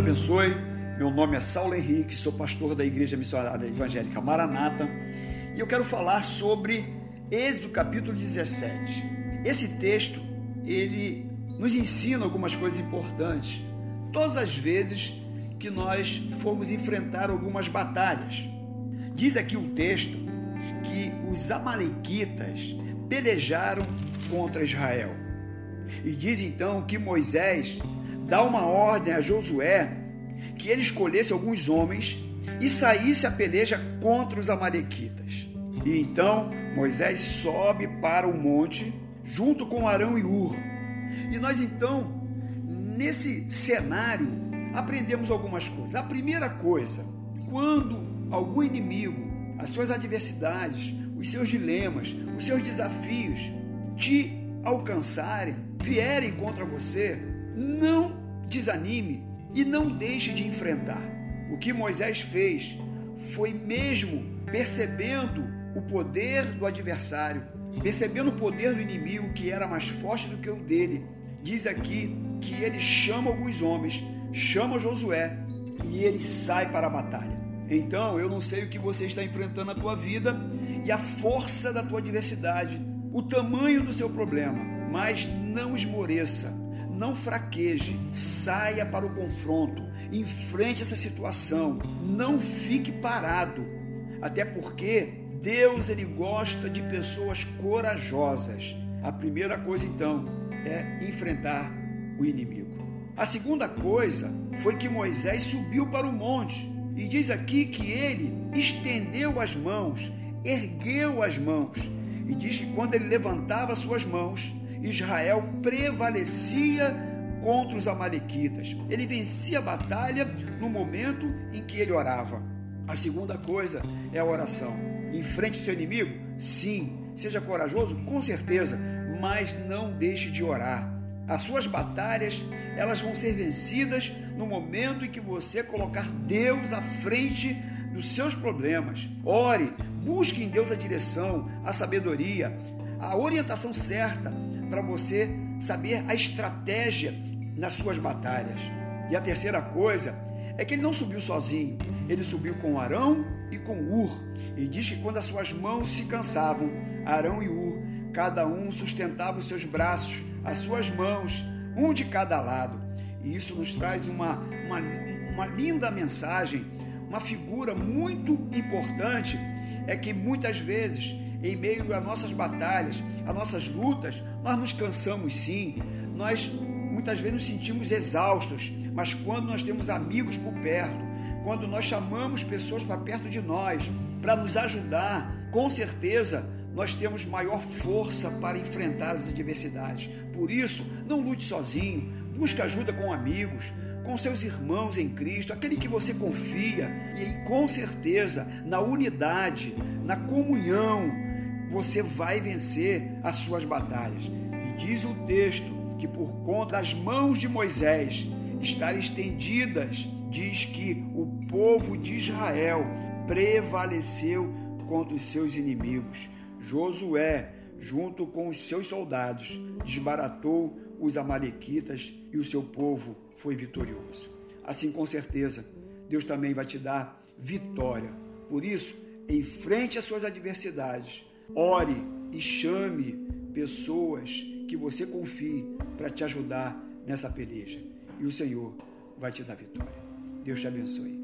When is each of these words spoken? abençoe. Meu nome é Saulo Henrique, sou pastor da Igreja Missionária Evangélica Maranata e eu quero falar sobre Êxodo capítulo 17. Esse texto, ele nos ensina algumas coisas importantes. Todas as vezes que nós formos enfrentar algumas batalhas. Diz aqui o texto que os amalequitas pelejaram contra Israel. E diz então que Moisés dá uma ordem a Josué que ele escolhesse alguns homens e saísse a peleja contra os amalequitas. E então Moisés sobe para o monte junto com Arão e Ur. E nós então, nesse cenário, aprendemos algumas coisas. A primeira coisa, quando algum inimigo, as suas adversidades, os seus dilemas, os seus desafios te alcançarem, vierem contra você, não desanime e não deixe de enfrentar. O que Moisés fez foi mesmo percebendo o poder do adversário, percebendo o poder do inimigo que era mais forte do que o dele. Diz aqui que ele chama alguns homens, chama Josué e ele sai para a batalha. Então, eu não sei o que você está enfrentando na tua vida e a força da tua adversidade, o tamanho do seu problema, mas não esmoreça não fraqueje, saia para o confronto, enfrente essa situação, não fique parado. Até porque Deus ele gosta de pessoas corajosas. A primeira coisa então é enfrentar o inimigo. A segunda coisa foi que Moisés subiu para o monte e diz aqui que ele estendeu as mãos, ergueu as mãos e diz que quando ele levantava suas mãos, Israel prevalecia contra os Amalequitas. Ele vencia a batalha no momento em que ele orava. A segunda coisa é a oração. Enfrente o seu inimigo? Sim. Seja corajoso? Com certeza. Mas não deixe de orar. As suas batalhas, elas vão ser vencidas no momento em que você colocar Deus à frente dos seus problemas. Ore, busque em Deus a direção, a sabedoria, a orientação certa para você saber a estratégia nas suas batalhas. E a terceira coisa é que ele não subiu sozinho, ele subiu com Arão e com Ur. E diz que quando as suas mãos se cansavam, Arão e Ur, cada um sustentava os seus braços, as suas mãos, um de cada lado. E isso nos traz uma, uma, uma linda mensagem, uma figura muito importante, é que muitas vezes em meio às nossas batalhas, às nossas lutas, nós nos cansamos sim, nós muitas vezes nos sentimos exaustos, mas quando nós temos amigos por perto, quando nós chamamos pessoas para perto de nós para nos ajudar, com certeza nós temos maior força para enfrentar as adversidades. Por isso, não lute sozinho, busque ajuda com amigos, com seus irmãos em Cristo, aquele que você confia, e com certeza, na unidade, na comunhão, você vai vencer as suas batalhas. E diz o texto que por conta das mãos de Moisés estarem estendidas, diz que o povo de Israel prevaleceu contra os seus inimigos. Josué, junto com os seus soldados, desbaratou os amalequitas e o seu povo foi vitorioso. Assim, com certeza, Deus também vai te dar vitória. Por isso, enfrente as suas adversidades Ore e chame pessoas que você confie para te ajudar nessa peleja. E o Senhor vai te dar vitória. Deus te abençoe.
abençoe. 0.00 0.56
Meu 0.96 1.10
nome 1.10 1.36
é 1.36 1.40
Saulo 1.40 1.74
Henrique, 1.74 2.16
sou 2.16 2.32
pastor 2.32 2.74
da 2.74 2.82
Igreja 2.82 3.18
Missionária 3.18 3.66
Evangélica 3.66 4.18
Maranata 4.18 4.88
e 5.54 5.60
eu 5.60 5.66
quero 5.66 5.84
falar 5.84 6.22
sobre 6.22 6.86
Êxodo 7.30 7.68
capítulo 7.68 8.16
17. 8.16 9.04
Esse 9.44 9.76
texto, 9.76 10.18
ele 10.64 11.30
nos 11.58 11.76
ensina 11.76 12.24
algumas 12.24 12.56
coisas 12.56 12.78
importantes. 12.80 13.62
Todas 14.10 14.38
as 14.38 14.56
vezes 14.56 15.14
que 15.58 15.68
nós 15.68 16.16
formos 16.40 16.70
enfrentar 16.70 17.28
algumas 17.28 17.68
batalhas. 17.68 18.48
Diz 19.14 19.36
aqui 19.36 19.56
o 19.56 19.68
texto 19.74 20.16
que 20.82 21.12
os 21.30 21.50
amalequitas 21.50 22.74
pelejaram 23.06 23.82
contra 24.30 24.64
Israel. 24.64 25.14
E 26.02 26.12
diz 26.12 26.40
então 26.40 26.86
que 26.86 26.96
Moisés 26.96 27.78
dá 28.30 28.44
uma 28.44 28.64
ordem 28.64 29.12
a 29.12 29.20
Josué 29.20 29.90
que 30.56 30.68
ele 30.68 30.80
escolhesse 30.80 31.32
alguns 31.32 31.68
homens 31.68 32.22
e 32.60 32.70
saísse 32.70 33.26
a 33.26 33.30
peleja 33.30 33.80
contra 34.00 34.38
os 34.38 34.48
amalequitas. 34.48 35.48
E 35.84 36.00
então 36.00 36.50
Moisés 36.76 37.18
sobe 37.18 37.88
para 38.00 38.28
o 38.28 38.36
monte 38.36 38.94
junto 39.24 39.66
com 39.66 39.88
Arão 39.88 40.16
e 40.16 40.22
Ur. 40.22 40.56
E 41.30 41.38
nós 41.38 41.60
então, 41.60 42.24
nesse 42.96 43.50
cenário, 43.50 44.28
aprendemos 44.74 45.30
algumas 45.30 45.68
coisas. 45.68 45.96
A 45.96 46.02
primeira 46.02 46.48
coisa, 46.48 47.04
quando 47.48 48.00
algum 48.30 48.62
inimigo, 48.62 49.28
as 49.58 49.70
suas 49.70 49.90
adversidades, 49.90 50.94
os 51.16 51.28
seus 51.28 51.48
dilemas, 51.48 52.14
os 52.38 52.44
seus 52.44 52.62
desafios 52.62 53.40
te 53.96 54.32
alcançarem, 54.62 55.56
vierem 55.82 56.32
contra 56.32 56.64
você, 56.64 57.18
não 57.56 58.19
desanime 58.48 59.24
e 59.54 59.64
não 59.64 59.90
deixe 59.96 60.32
de 60.32 60.46
enfrentar. 60.46 61.02
O 61.50 61.58
que 61.58 61.72
Moisés 61.72 62.20
fez 62.20 62.78
foi 63.16 63.52
mesmo 63.52 64.40
percebendo 64.46 65.44
o 65.74 65.82
poder 65.82 66.44
do 66.44 66.66
adversário, 66.66 67.42
percebendo 67.82 68.30
o 68.30 68.36
poder 68.36 68.74
do 68.74 68.80
inimigo 68.80 69.32
que 69.32 69.50
era 69.50 69.66
mais 69.66 69.88
forte 69.88 70.28
do 70.28 70.38
que 70.38 70.50
o 70.50 70.56
dele. 70.56 71.04
Diz 71.42 71.66
aqui 71.66 72.16
que 72.40 72.62
ele 72.62 72.78
chama 72.78 73.30
alguns 73.30 73.62
homens, 73.62 74.02
chama 74.32 74.78
Josué 74.78 75.36
e 75.88 76.04
ele 76.04 76.20
sai 76.20 76.70
para 76.70 76.86
a 76.86 76.90
batalha. 76.90 77.38
Então, 77.68 78.18
eu 78.18 78.28
não 78.28 78.40
sei 78.40 78.64
o 78.64 78.68
que 78.68 78.78
você 78.78 79.06
está 79.06 79.22
enfrentando 79.22 79.66
na 79.66 79.74
tua 79.74 79.94
vida 79.94 80.36
e 80.84 80.90
a 80.90 80.98
força 80.98 81.72
da 81.72 81.82
tua 81.82 82.00
adversidade, 82.00 82.80
o 83.12 83.22
tamanho 83.22 83.82
do 83.82 83.92
seu 83.92 84.10
problema, 84.10 84.58
mas 84.90 85.28
não 85.28 85.76
esmoreça 85.76 86.52
não 87.00 87.16
fraqueje, 87.16 87.98
saia 88.12 88.84
para 88.84 89.06
o 89.06 89.14
confronto, 89.14 89.82
enfrente 90.12 90.82
essa 90.82 90.94
situação, 90.94 91.78
não 92.02 92.38
fique 92.38 92.92
parado. 92.92 93.66
Até 94.20 94.44
porque 94.44 95.14
Deus 95.40 95.88
ele 95.88 96.04
gosta 96.04 96.68
de 96.68 96.82
pessoas 96.82 97.42
corajosas. 97.42 98.76
A 99.02 99.10
primeira 99.10 99.58
coisa 99.58 99.86
então 99.86 100.26
é 100.66 101.02
enfrentar 101.02 101.72
o 102.18 102.24
inimigo. 102.26 102.70
A 103.16 103.24
segunda 103.24 103.66
coisa 103.66 104.30
foi 104.62 104.76
que 104.76 104.86
Moisés 104.86 105.44
subiu 105.44 105.86
para 105.86 106.06
o 106.06 106.12
monte 106.12 106.70
e 106.94 107.08
diz 107.08 107.30
aqui 107.30 107.64
que 107.64 107.90
ele 107.90 108.30
estendeu 108.52 109.40
as 109.40 109.56
mãos, 109.56 110.12
ergueu 110.44 111.22
as 111.22 111.38
mãos 111.38 111.78
e 112.26 112.34
diz 112.34 112.58
que 112.58 112.70
quando 112.74 112.92
ele 112.92 113.06
levantava 113.06 113.74
suas 113.74 114.04
mãos, 114.04 114.52
Israel 114.82 115.42
prevalecia 115.62 116.94
contra 117.40 117.76
os 117.76 117.88
Amalequitas. 117.88 118.76
Ele 118.88 119.06
vencia 119.06 119.58
a 119.58 119.62
batalha 119.62 120.24
no 120.24 120.68
momento 120.68 121.26
em 121.52 121.62
que 121.62 121.78
ele 121.78 121.92
orava. 121.92 122.42
A 122.86 122.96
segunda 122.96 123.36
coisa 123.36 123.82
é 124.12 124.18
a 124.18 124.24
oração. 124.24 124.74
Enfrente 125.12 125.58
o 125.58 125.62
seu 125.62 125.74
inimigo? 125.74 126.12
Sim. 126.38 126.98
Seja 127.16 127.40
corajoso? 127.40 127.96
Com 128.04 128.20
certeza. 128.20 128.78
Mas 129.20 129.56
não 129.66 129.92
deixe 129.92 130.30
de 130.30 130.42
orar. 130.42 130.88
As 131.28 131.42
suas 131.42 131.66
batalhas, 131.66 132.42
elas 132.76 133.00
vão 133.00 133.14
ser 133.14 133.34
vencidas 133.34 134.12
no 134.36 134.46
momento 134.46 135.04
em 135.04 135.10
que 135.10 135.20
você 135.20 135.62
colocar 135.62 136.10
Deus 136.26 136.72
à 136.72 136.82
frente 136.82 137.54
dos 137.92 138.08
seus 138.14 138.34
problemas. 138.34 139.08
Ore, 139.24 139.72
busque 140.02 140.42
em 140.42 140.48
Deus 140.48 140.72
a 140.72 140.74
direção, 140.74 141.48
a 141.64 141.72
sabedoria, 141.72 142.56
a 142.98 143.16
orientação 143.16 143.72
certa 143.72 144.32
para 144.70 144.80
você 144.80 145.28
saber 145.60 146.04
a 146.08 146.14
estratégia 146.14 147.12
nas 147.56 147.74
suas 147.74 147.98
batalhas. 147.98 148.60
E 149.10 149.16
a 149.16 149.20
terceira 149.20 149.60
coisa 149.60 150.16
é 150.56 150.64
que 150.64 150.74
ele 150.74 150.82
não 150.82 150.92
subiu 150.92 151.20
sozinho, 151.20 151.76
ele 152.08 152.22
subiu 152.22 152.54
com 152.54 152.78
Arão 152.78 153.24
e 153.50 153.58
com 153.58 153.76
Ur. 153.80 154.16
E 154.56 154.66
diz 154.68 154.88
que 154.88 155.02
quando 155.02 155.16
as 155.16 155.24
suas 155.24 155.52
mãos 155.52 155.90
se 155.90 156.04
cansavam, 156.04 156.70
Arão 157.04 157.42
e 157.42 157.48
Ur, 157.48 157.82
cada 158.12 158.46
um 158.46 158.70
sustentava 158.70 159.38
os 159.38 159.46
seus 159.46 159.64
braços, 159.64 160.22
as 160.44 160.58
suas 160.58 160.88
mãos, 160.90 161.44
um 161.76 161.92
de 161.92 162.04
cada 162.04 162.40
lado. 162.40 162.80
E 163.22 163.34
isso 163.34 163.54
nos 163.54 163.74
traz 163.74 164.06
uma, 164.06 164.38
uma, 164.66 164.80
uma 165.32 165.46
linda 165.46 165.90
mensagem, 165.90 166.64
uma 167.08 167.20
figura 167.20 167.74
muito 167.74 168.32
importante, 168.52 169.38
é 169.86 169.96
que 169.96 170.12
muitas 170.12 170.58
vezes 170.58 171.14
em 171.42 171.56
meio 171.56 171.94
às 171.94 172.04
nossas 172.04 172.32
batalhas, 172.32 173.02
às 173.26 173.34
nossas 173.34 173.68
lutas, 173.68 174.22
nós 174.42 174.58
nos 174.58 174.72
cansamos 174.72 175.34
sim, 175.34 175.76
nós 176.14 176.48
muitas 176.48 177.18
vezes 177.18 177.32
nos 177.32 177.44
sentimos 177.44 177.90
exaustos, 177.90 178.70
mas 178.92 179.14
quando 179.14 179.46
nós 179.46 179.62
temos 179.62 179.88
amigos 179.88 180.36
por 180.36 180.52
perto, 180.54 181.10
quando 181.44 181.66
nós 181.66 181.84
chamamos 181.84 182.44
pessoas 182.44 182.84
para 182.84 182.98
perto 182.98 183.28
de 183.28 183.40
nós 183.40 183.90
para 184.20 184.36
nos 184.36 184.56
ajudar, 184.56 185.48
com 185.50 185.70
certeza 185.70 186.46
nós 186.74 186.94
temos 186.94 187.24
maior 187.24 187.60
força 187.60 188.30
para 188.30 188.58
enfrentar 188.58 189.16
as 189.16 189.28
adversidades. 189.28 190.10
Por 190.32 190.50
isso, 190.50 190.84
não 191.06 191.20
lute 191.20 191.44
sozinho, 191.44 192.12
busque 192.36 192.62
ajuda 192.62 192.92
com 192.92 193.12
amigos, 193.12 193.72
com 194.04 194.16
seus 194.16 194.42
irmãos 194.42 194.96
em 194.96 195.08
Cristo, 195.08 195.52
aquele 195.52 195.76
que 195.76 195.88
você 195.88 196.14
confia, 196.14 196.90
e 197.16 197.46
com 197.46 197.66
certeza, 197.66 198.46
na 198.64 198.80
unidade, 198.80 199.74
na 200.04 200.16
comunhão, 200.16 201.10
você 201.70 202.02
vai 202.02 202.40
vencer 202.40 203.12
as 203.22 203.36
suas 203.36 203.64
batalhas. 203.64 204.26
E 204.26 204.76
diz 204.76 205.04
o 205.04 205.14
texto 205.26 205.70
que 205.98 206.08
por 206.08 206.42
conta 206.42 206.76
das 206.76 206.92
mãos 206.92 207.38
de 207.38 207.48
Moisés 207.48 208.26
estarem 208.60 209.00
estendidas, 209.00 210.08
diz 210.28 210.64
que 210.64 211.02
o 211.14 211.26
povo 211.48 211.96
de 211.96 212.16
Israel 212.16 212.84
prevaleceu 213.26 214.52
contra 214.86 215.14
os 215.14 215.22
seus 215.22 215.54
inimigos. 215.54 216.28
Josué, 216.58 217.52
junto 217.78 218.26
com 218.26 218.48
os 218.48 218.66
seus 218.66 218.88
soldados, 218.88 219.58
desbaratou 219.84 220.78
os 220.98 221.16
amalequitas 221.16 222.12
e 222.32 222.36
o 222.36 222.44
seu 222.44 222.62
povo 222.62 223.16
foi 223.36 223.54
vitorioso. 223.54 224.30
Assim, 224.64 224.92
com 224.92 225.06
certeza, 225.06 225.64
Deus 226.08 226.24
também 226.24 226.52
vai 226.52 226.66
te 226.66 226.78
dar 226.78 227.24
vitória. 227.38 228.10
Por 228.48 228.64
isso, 228.64 228.94
enfrente 229.28 229.98
as 229.98 230.04
suas 230.04 230.24
adversidades 230.24 231.24
Ore 231.54 231.96
e 232.32 232.40
chame 232.40 233.12
pessoas 233.52 234.46
que 234.68 234.76
você 234.76 235.06
confie 235.06 235.64
para 235.96 236.10
te 236.10 236.22
ajudar 236.24 236.80
nessa 237.06 237.28
peleja. 237.30 237.80
E 238.18 238.24
o 238.24 238.30
Senhor 238.30 238.74
vai 239.18 239.32
te 239.32 239.42
dar 239.42 239.56
vitória. 239.56 240.00
Deus 240.44 240.60
te 240.60 240.68
abençoe. 240.68 241.20